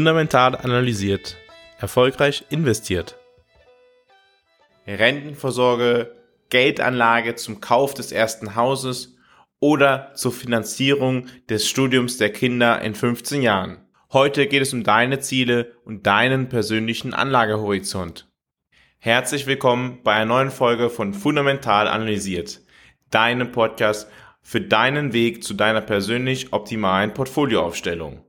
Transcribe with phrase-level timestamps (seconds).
[0.00, 1.36] Fundamental analysiert.
[1.78, 3.18] Erfolgreich investiert.
[4.86, 6.16] Rentenvorsorge,
[6.48, 9.18] Geldanlage zum Kauf des ersten Hauses
[9.58, 13.76] oder zur Finanzierung des Studiums der Kinder in 15 Jahren.
[14.10, 18.26] Heute geht es um deine Ziele und deinen persönlichen Anlagehorizont.
[19.00, 22.62] Herzlich willkommen bei einer neuen Folge von Fundamental analysiert,
[23.10, 24.10] deinem Podcast
[24.40, 28.24] für deinen Weg zu deiner persönlich optimalen Portfolioaufstellung.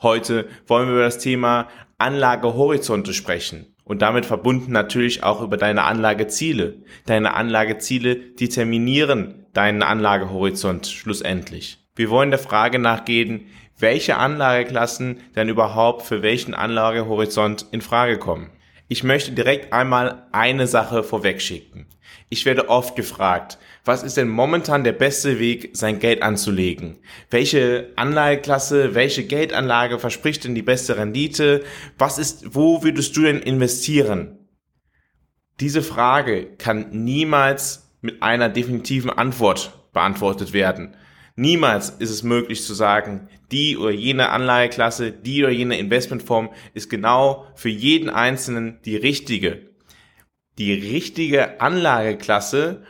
[0.00, 1.66] Heute wollen wir über das Thema
[1.98, 6.82] Anlagehorizonte sprechen und damit verbunden natürlich auch über deine Anlageziele.
[7.06, 11.78] Deine Anlageziele determinieren deinen Anlagehorizont schlussendlich.
[11.96, 18.50] Wir wollen der Frage nachgehen, welche Anlageklassen denn überhaupt für welchen Anlagehorizont in Frage kommen.
[18.90, 21.86] Ich möchte direkt einmal eine Sache vorwegschicken.
[22.30, 26.98] Ich werde oft gefragt, was ist denn momentan der beste Weg, sein Geld anzulegen?
[27.30, 31.64] Welche Anlageklasse, welche Geldanlage verspricht denn die beste Rendite?
[31.98, 34.38] Was ist, wo würdest du denn investieren?
[35.60, 40.96] Diese Frage kann niemals mit einer definitiven Antwort beantwortet werden.
[41.38, 46.90] Niemals ist es möglich zu sagen, die oder jene Anlageklasse, die oder jene Investmentform ist
[46.90, 49.70] genau für jeden Einzelnen die richtige.
[50.58, 52.82] Die richtige Anlageklasse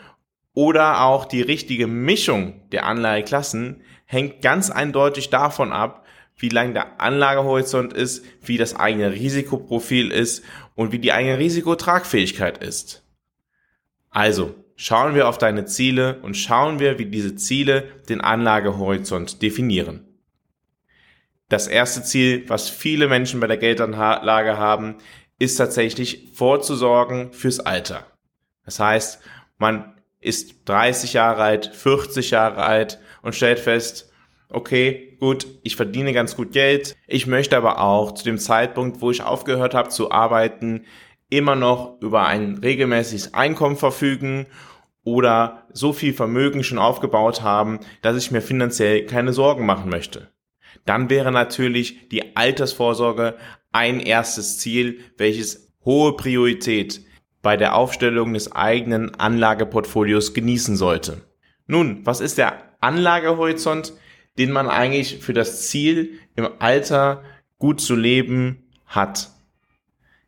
[0.54, 6.06] oder auch die richtige Mischung der Anlageklassen hängt ganz eindeutig davon ab,
[6.38, 10.42] wie lang der Anlagehorizont ist, wie das eigene Risikoprofil ist
[10.74, 13.04] und wie die eigene Risikotragfähigkeit ist.
[14.08, 20.06] Also, schauen wir auf deine Ziele und schauen wir, wie diese Ziele den Anlagehorizont definieren.
[21.48, 24.96] Das erste Ziel, was viele Menschen bei der Geldanlage haben,
[25.38, 28.06] ist tatsächlich vorzusorgen fürs Alter.
[28.64, 29.20] Das heißt,
[29.58, 34.12] man ist 30 Jahre alt, 40 Jahre alt und stellt fest,
[34.48, 36.96] okay, gut, ich verdiene ganz gut Geld.
[37.08, 40.84] Ich möchte aber auch zu dem Zeitpunkt, wo ich aufgehört habe zu arbeiten,
[41.30, 44.46] immer noch über ein regelmäßiges Einkommen verfügen
[45.08, 50.28] oder so viel Vermögen schon aufgebaut haben, dass ich mir finanziell keine Sorgen machen möchte.
[50.84, 53.36] Dann wäre natürlich die Altersvorsorge
[53.72, 57.00] ein erstes Ziel, welches hohe Priorität
[57.40, 61.22] bei der Aufstellung des eigenen Anlageportfolios genießen sollte.
[61.66, 63.94] Nun, was ist der Anlagehorizont,
[64.36, 67.22] den man eigentlich für das Ziel im Alter
[67.58, 69.30] gut zu leben hat?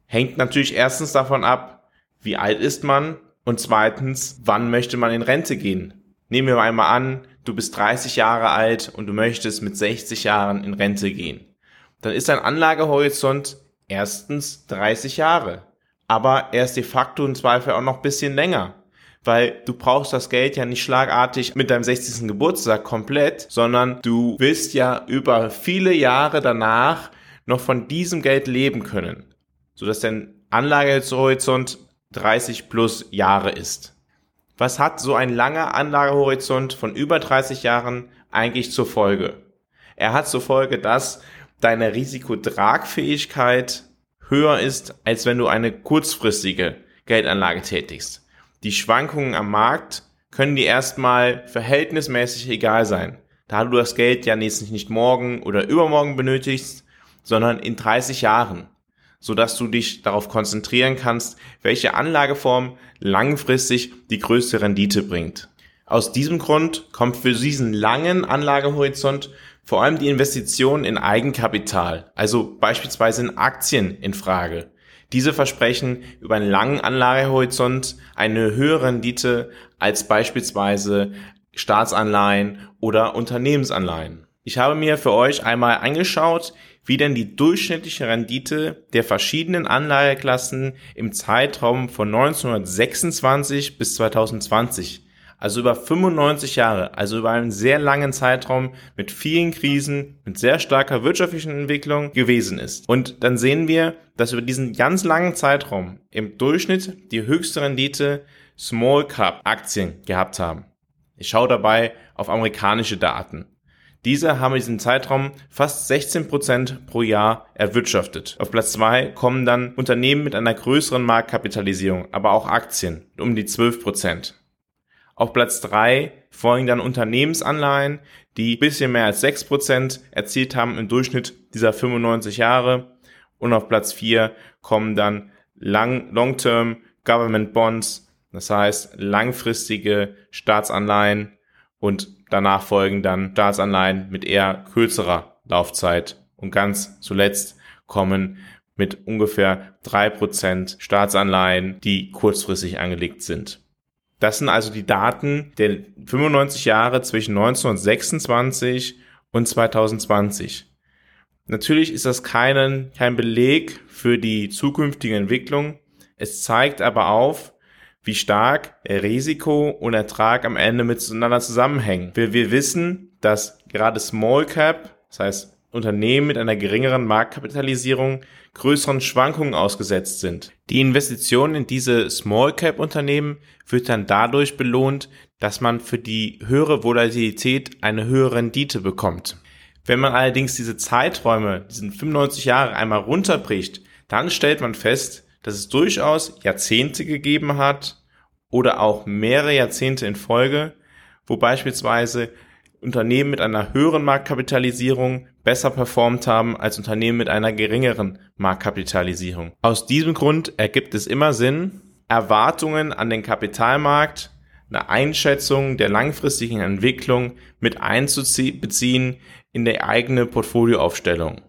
[0.06, 1.90] Hängt natürlich erstens davon ab,
[2.22, 5.94] wie alt ist man und zweitens, wann möchte man in Rente gehen?
[6.28, 10.64] Nehmen wir einmal an, du bist 30 Jahre alt und du möchtest mit 60 Jahren
[10.64, 11.40] in Rente gehen.
[12.00, 13.56] Dann ist dein Anlagehorizont
[13.88, 15.62] erstens 30 Jahre
[16.10, 18.74] aber er ist de facto im Zweifel auch noch ein bisschen länger.
[19.22, 22.26] Weil du brauchst das Geld ja nicht schlagartig mit deinem 60.
[22.26, 27.12] Geburtstag komplett, sondern du willst ja über viele Jahre danach
[27.46, 29.34] noch von diesem Geld leben können.
[29.74, 31.78] Sodass dein Anlagehorizont
[32.12, 33.96] 30 plus Jahre ist.
[34.58, 39.42] Was hat so ein langer Anlagehorizont von über 30 Jahren eigentlich zur Folge?
[39.96, 41.22] Er hat zur Folge, dass
[41.60, 43.84] deine Risikotragfähigkeit
[44.28, 46.76] höher ist, als wenn du eine kurzfristige
[47.06, 48.26] Geldanlage tätigst.
[48.62, 54.36] Die Schwankungen am Markt können dir erstmal verhältnismäßig egal sein, da du das Geld ja
[54.36, 56.84] nicht morgen oder übermorgen benötigst,
[57.22, 58.68] sondern in 30 Jahren,
[59.20, 65.48] so dass du dich darauf konzentrieren kannst, welche Anlageform langfristig die größte Rendite bringt.
[65.86, 69.30] Aus diesem Grund kommt für diesen langen Anlagehorizont
[69.62, 74.70] vor allem die Investition in Eigenkapital, also beispielsweise in Aktien in Frage.
[75.12, 81.12] Diese versprechen über einen langen Anlagehorizont eine höhere Rendite als beispielsweise
[81.54, 84.26] Staatsanleihen oder Unternehmensanleihen.
[84.44, 86.54] Ich habe mir für euch einmal angeschaut,
[86.90, 95.06] wie denn die durchschnittliche Rendite der verschiedenen Anlageklassen im Zeitraum von 1926 bis 2020
[95.38, 100.58] also über 95 Jahre, also über einen sehr langen Zeitraum mit vielen Krisen, mit sehr
[100.58, 102.88] starker wirtschaftlichen Entwicklung gewesen ist.
[102.88, 108.24] Und dann sehen wir, dass über diesen ganz langen Zeitraum im Durchschnitt die höchste Rendite
[108.58, 110.64] Small Cap Aktien gehabt haben.
[111.16, 113.46] Ich schaue dabei auf amerikanische Daten.
[114.04, 118.36] Diese haben in diesem Zeitraum fast 16 Prozent pro Jahr erwirtschaftet.
[118.38, 123.44] Auf Platz zwei kommen dann Unternehmen mit einer größeren Marktkapitalisierung, aber auch Aktien, um die
[123.44, 123.82] 12%.
[123.82, 124.40] Prozent.
[125.16, 128.00] Auf Platz drei folgen dann Unternehmensanleihen,
[128.38, 132.96] die bisschen mehr als sechs Prozent erzielt haben im Durchschnitt dieser 95 Jahre.
[133.36, 141.32] Und auf Platz vier kommen dann Long-Term Government Bonds, das heißt langfristige Staatsanleihen
[141.80, 147.56] und danach folgen dann Staatsanleihen mit eher kürzerer Laufzeit Und ganz zuletzt
[147.86, 148.38] kommen
[148.76, 153.60] mit ungefähr drei Prozent Staatsanleihen, die kurzfristig angelegt sind.
[154.20, 158.96] Das sind also die Daten der 95 Jahre zwischen 1926
[159.32, 160.66] und 2020.
[161.46, 165.78] Natürlich ist das keinen, kein Beleg für die zukünftige Entwicklung.
[166.16, 167.52] Es zeigt aber auf,
[168.02, 172.12] wie stark Risiko und Ertrag am Ende miteinander zusammenhängen.
[172.14, 178.22] Wir, wir wissen, dass gerade Small Cap, das heißt Unternehmen mit einer geringeren Marktkapitalisierung,
[178.54, 180.52] größeren Schwankungen ausgesetzt sind.
[180.68, 183.38] Die Investition in diese Small Cap Unternehmen
[183.68, 185.08] wird dann dadurch belohnt,
[185.38, 189.36] dass man für die höhere Volatilität eine höhere Rendite bekommt.
[189.84, 195.54] Wenn man allerdings diese Zeiträume, diesen 95 Jahre einmal runterbricht, dann stellt man fest, dass
[195.54, 198.02] es durchaus Jahrzehnte gegeben hat
[198.50, 200.74] oder auch mehrere Jahrzehnte in Folge,
[201.26, 202.30] wo beispielsweise
[202.80, 209.52] Unternehmen mit einer höheren Marktkapitalisierung besser performt haben als Unternehmen mit einer geringeren Marktkapitalisierung.
[209.62, 214.30] Aus diesem Grund ergibt es immer Sinn, Erwartungen an den Kapitalmarkt,
[214.68, 219.16] eine Einschätzung der langfristigen Entwicklung mit einzubeziehen
[219.52, 221.42] in die eigene Portfolioaufstellung.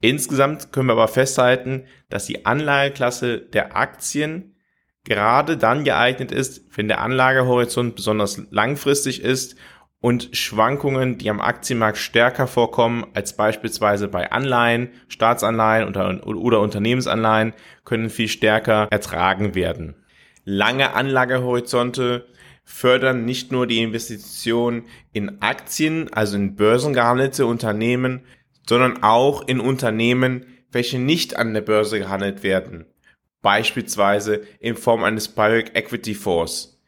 [0.00, 4.56] Insgesamt können wir aber festhalten, dass die Anlageklasse der Aktien
[5.04, 9.56] gerade dann geeignet ist, wenn der Anlagehorizont besonders langfristig ist
[10.00, 17.54] und Schwankungen, die am Aktienmarkt stärker vorkommen als beispielsweise bei Anleihen, Staatsanleihen oder, oder Unternehmensanleihen,
[17.84, 19.94] können viel stärker ertragen werden.
[20.44, 22.26] Lange Anlagehorizonte
[22.64, 28.22] fördern nicht nur die Investition in Aktien, also in börsengehandelte Unternehmen,
[28.68, 32.86] sondern auch in Unternehmen, welche nicht an der Börse gehandelt werden,
[33.42, 36.80] beispielsweise in Form eines Private Equity Fonds.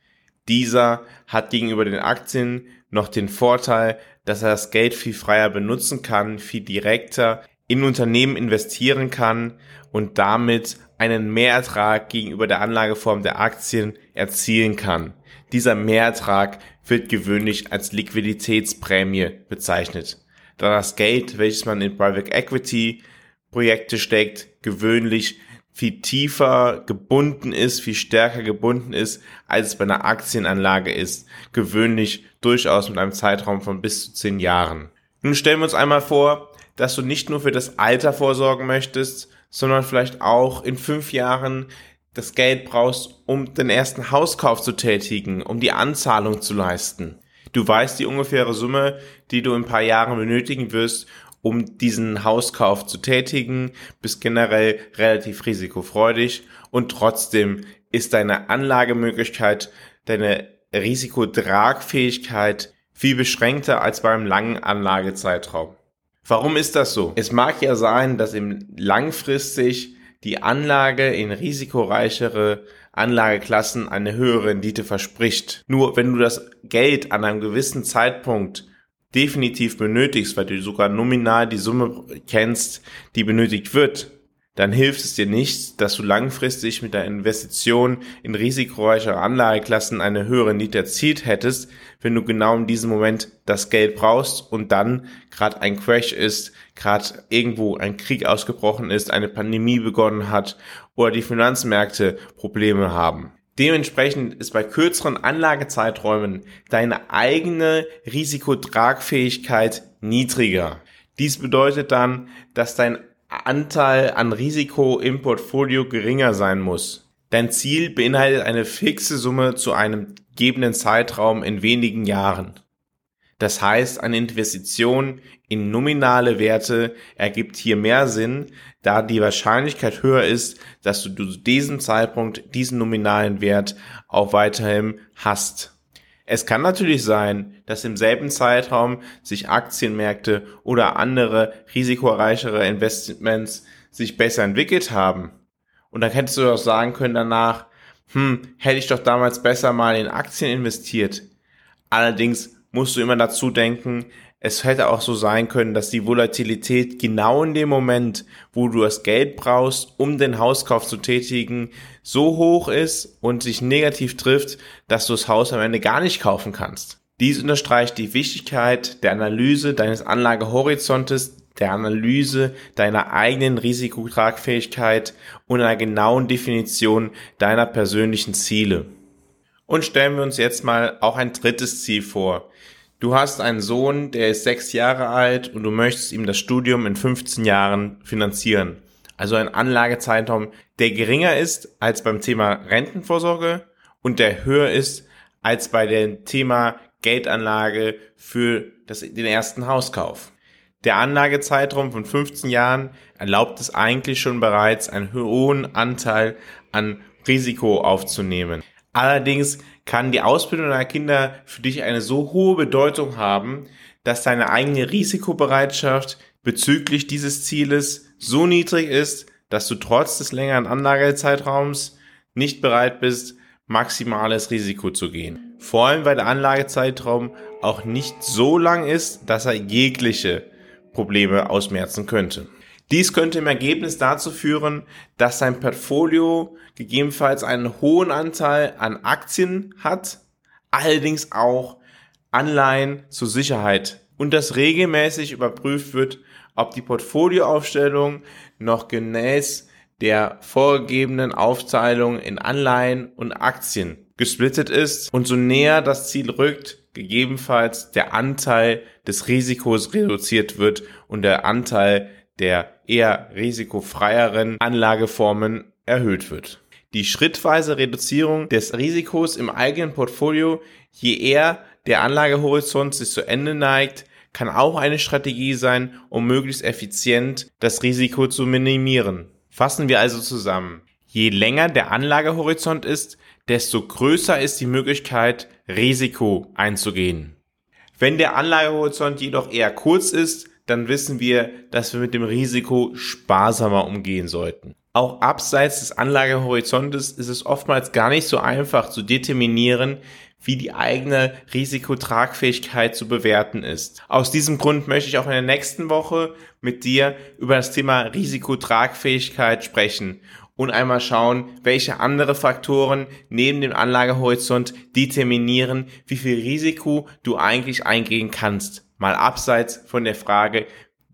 [0.48, 6.02] Dieser hat gegenüber den Aktien noch den Vorteil, dass er das Geld viel freier benutzen
[6.02, 9.58] kann, viel direkter in Unternehmen investieren kann
[9.92, 15.14] und damit einen Mehrertrag gegenüber der Anlageform der Aktien erzielen kann.
[15.52, 20.18] Dieser Mehrertrag wird gewöhnlich als Liquiditätsprämie bezeichnet,
[20.58, 23.02] da das Geld, welches man in Private Equity
[23.50, 25.38] Projekte steckt, gewöhnlich
[25.72, 31.28] viel tiefer gebunden ist, viel stärker gebunden ist, als es bei einer Aktienanlage ist.
[31.52, 34.90] Gewöhnlich durchaus mit einem Zeitraum von bis zu zehn Jahren.
[35.22, 39.28] Nun stellen wir uns einmal vor, dass du nicht nur für das Alter vorsorgen möchtest,
[39.50, 41.66] sondern vielleicht auch in fünf Jahren
[42.12, 47.20] das Geld brauchst, um den ersten Hauskauf zu tätigen, um die Anzahlung zu leisten.
[47.52, 48.98] Du weißt die ungefähre Summe,
[49.30, 51.06] die du in ein paar Jahren benötigen wirst,
[51.42, 53.72] um diesen Hauskauf zu tätigen,
[54.02, 59.70] bist generell relativ risikofreudig und trotzdem ist deine Anlagemöglichkeit,
[60.04, 65.74] deine Risikotragfähigkeit viel beschränkter als beim langen Anlagezeitraum.
[66.26, 67.12] Warum ist das so?
[67.16, 72.64] Es mag ja sein, dass im langfristig die Anlage in risikoreichere
[72.98, 75.64] Anlageklassen eine höhere Rendite verspricht.
[75.66, 78.66] Nur wenn du das Geld an einem gewissen Zeitpunkt
[79.14, 82.82] definitiv benötigst, weil du sogar nominal die Summe kennst,
[83.14, 84.17] die benötigt wird,
[84.58, 90.26] dann hilft es dir nicht, dass du langfristig mit der Investition in risikoreichere Anlageklassen eine
[90.26, 95.06] höhere Rendite erzielt hättest, wenn du genau in diesem Moment das Geld brauchst und dann
[95.30, 100.56] gerade ein Crash ist, gerade irgendwo ein Krieg ausgebrochen ist, eine Pandemie begonnen hat
[100.96, 103.30] oder die Finanzmärkte Probleme haben.
[103.60, 110.80] Dementsprechend ist bei kürzeren Anlagezeiträumen deine eigene Risikotragfähigkeit niedriger.
[111.20, 117.10] Dies bedeutet dann, dass dein Anteil an Risiko im Portfolio geringer sein muss.
[117.30, 122.60] Dein Ziel beinhaltet eine fixe Summe zu einem gegebenen Zeitraum in wenigen Jahren.
[123.38, 128.46] Das heißt, eine Investition in nominale Werte ergibt hier mehr Sinn,
[128.82, 133.76] da die Wahrscheinlichkeit höher ist, dass du zu diesem Zeitpunkt diesen nominalen Wert
[134.08, 135.77] auch weiterhin hast.
[136.30, 144.18] Es kann natürlich sein, dass im selben Zeitraum sich Aktienmärkte oder andere risikoreichere Investments sich
[144.18, 145.30] besser entwickelt haben.
[145.88, 147.64] Und dann hättest du auch sagen können danach,
[148.12, 151.22] hm, hätte ich doch damals besser mal in Aktien investiert.
[151.88, 154.04] Allerdings musst du immer dazu denken,
[154.40, 158.82] es hätte auch so sein können, dass die Volatilität genau in dem Moment, wo du
[158.82, 161.70] das Geld brauchst, um den Hauskauf zu tätigen,
[162.02, 166.20] so hoch ist und sich negativ trifft, dass du das Haus am Ende gar nicht
[166.20, 167.00] kaufen kannst.
[167.18, 175.14] Dies unterstreicht die Wichtigkeit der Analyse deines Anlagehorizontes, der Analyse deiner eigenen Risikotragfähigkeit
[175.48, 178.86] und einer genauen Definition deiner persönlichen Ziele.
[179.66, 182.48] Und stellen wir uns jetzt mal auch ein drittes Ziel vor.
[183.00, 186.84] Du hast einen Sohn, der ist sechs Jahre alt und du möchtest ihm das Studium
[186.84, 188.82] in 15 Jahren finanzieren.
[189.16, 190.48] Also ein Anlagezeitraum,
[190.80, 193.68] der geringer ist als beim Thema Rentenvorsorge
[194.02, 195.06] und der höher ist
[195.42, 200.32] als bei dem Thema Geldanlage für das, den ersten Hauskauf.
[200.82, 206.36] Der Anlagezeitraum von 15 Jahren erlaubt es eigentlich schon bereits, einen hohen Anteil
[206.72, 208.64] an Risiko aufzunehmen.
[208.92, 213.64] Allerdings kann die Ausbildung deiner Kinder für dich eine so hohe Bedeutung haben,
[214.04, 220.66] dass deine eigene Risikobereitschaft bezüglich dieses Zieles so niedrig ist, dass du trotz des längeren
[220.66, 221.98] Anlagezeitraums
[222.34, 225.54] nicht bereit bist, maximales Risiko zu gehen.
[225.58, 230.44] Vor allem, weil der Anlagezeitraum auch nicht so lang ist, dass er jegliche
[230.92, 232.46] Probleme ausmerzen könnte.
[232.90, 234.84] Dies könnte im Ergebnis dazu führen,
[235.18, 240.20] dass sein Portfolio gegebenenfalls einen hohen Anteil an Aktien hat,
[240.70, 241.78] allerdings auch
[242.30, 244.00] Anleihen zur Sicherheit.
[244.16, 246.18] Und dass regelmäßig überprüft wird,
[246.54, 248.22] ob die Portfolioaufstellung
[248.58, 249.68] noch gemäß
[250.00, 256.82] der vorgegebenen Aufteilung in Anleihen und Aktien gesplittet ist und so näher das Ziel rückt,
[256.94, 266.30] gegebenenfalls der Anteil des Risikos reduziert wird und der Anteil der eher risikofreieren Anlageformen erhöht
[266.30, 266.60] wird.
[266.94, 273.54] Die schrittweise Reduzierung des Risikos im eigenen Portfolio, je eher der Anlagehorizont sich zu Ende
[273.54, 279.26] neigt, kann auch eine Strategie sein, um möglichst effizient das Risiko zu minimieren.
[279.50, 280.82] Fassen wir also zusammen.
[281.06, 283.18] Je länger der Anlagehorizont ist,
[283.48, 287.36] desto größer ist die Möglichkeit, Risiko einzugehen.
[287.98, 292.92] Wenn der Anlagehorizont jedoch eher kurz ist, dann wissen wir, dass wir mit dem Risiko
[292.94, 294.74] sparsamer umgehen sollten.
[294.92, 299.98] Auch abseits des Anlagehorizontes ist es oftmals gar nicht so einfach zu determinieren,
[300.42, 304.02] wie die eigene Risikotragfähigkeit zu bewerten ist.
[304.08, 308.02] Aus diesem Grund möchte ich auch in der nächsten Woche mit dir über das Thema
[308.02, 310.20] Risikotragfähigkeit sprechen
[310.56, 317.86] und einmal schauen, welche andere Faktoren neben dem Anlagehorizont determinieren, wie viel Risiko du eigentlich
[317.86, 318.87] eingehen kannst.
[318.98, 320.66] Mal abseits von der Frage,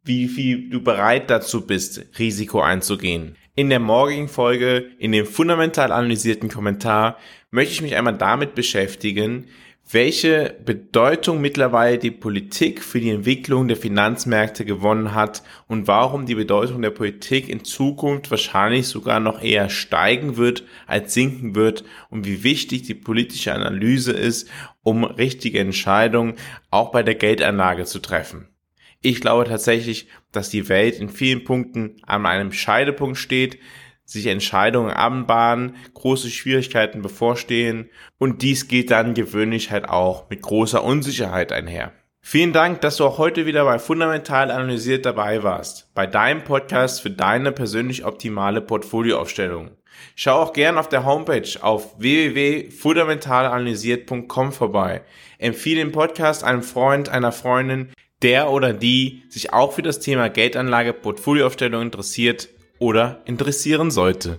[0.05, 3.37] wie viel du bereit dazu bist, Risiko einzugehen.
[3.55, 7.19] In der morgigen Folge, in dem fundamental analysierten Kommentar,
[7.51, 9.47] möchte ich mich einmal damit beschäftigen,
[9.91, 16.35] welche Bedeutung mittlerweile die Politik für die Entwicklung der Finanzmärkte gewonnen hat und warum die
[16.35, 22.27] Bedeutung der Politik in Zukunft wahrscheinlich sogar noch eher steigen wird als sinken wird und
[22.27, 24.49] wie wichtig die politische Analyse ist,
[24.85, 26.35] um richtige Entscheidungen
[26.71, 28.49] auch bei der Geldanlage zu treffen.
[29.01, 33.59] Ich glaube tatsächlich, dass die Welt in vielen Punkten an einem Scheidepunkt steht,
[34.05, 40.85] sich Entscheidungen anbahnen, große Schwierigkeiten bevorstehen und dies geht dann gewöhnlich halt auch mit großer
[40.85, 41.93] Unsicherheit einher.
[42.27, 47.03] Vielen Dank, dass du auch heute wieder bei Fundamental Analysiert dabei warst, bei deinem Podcast
[47.03, 49.73] für deine persönlich optimale Portfolioaufstellung.
[50.17, 55.03] Schau auch gern auf der Homepage auf www.fundamentalanalysiert.com vorbei.
[55.39, 57.91] Empfehle den Podcast einem Freund, einer Freundin,
[58.23, 62.49] der oder die sich auch für das Thema Geldanlage, Portfolioaufstellung interessiert
[62.79, 64.39] oder interessieren sollte.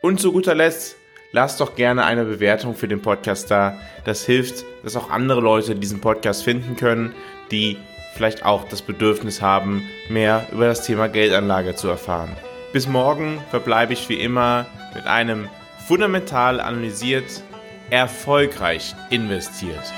[0.00, 0.96] Und zu guter Letzt,
[1.32, 3.78] lasst doch gerne eine Bewertung für den Podcast da.
[4.04, 7.14] Das hilft, dass auch andere Leute diesen Podcast finden können,
[7.50, 7.76] die
[8.14, 12.36] vielleicht auch das Bedürfnis haben, mehr über das Thema Geldanlage zu erfahren.
[12.72, 15.48] Bis morgen verbleibe ich wie immer mit einem
[15.86, 17.42] fundamental analysiert,
[17.90, 19.92] erfolgreich investiert.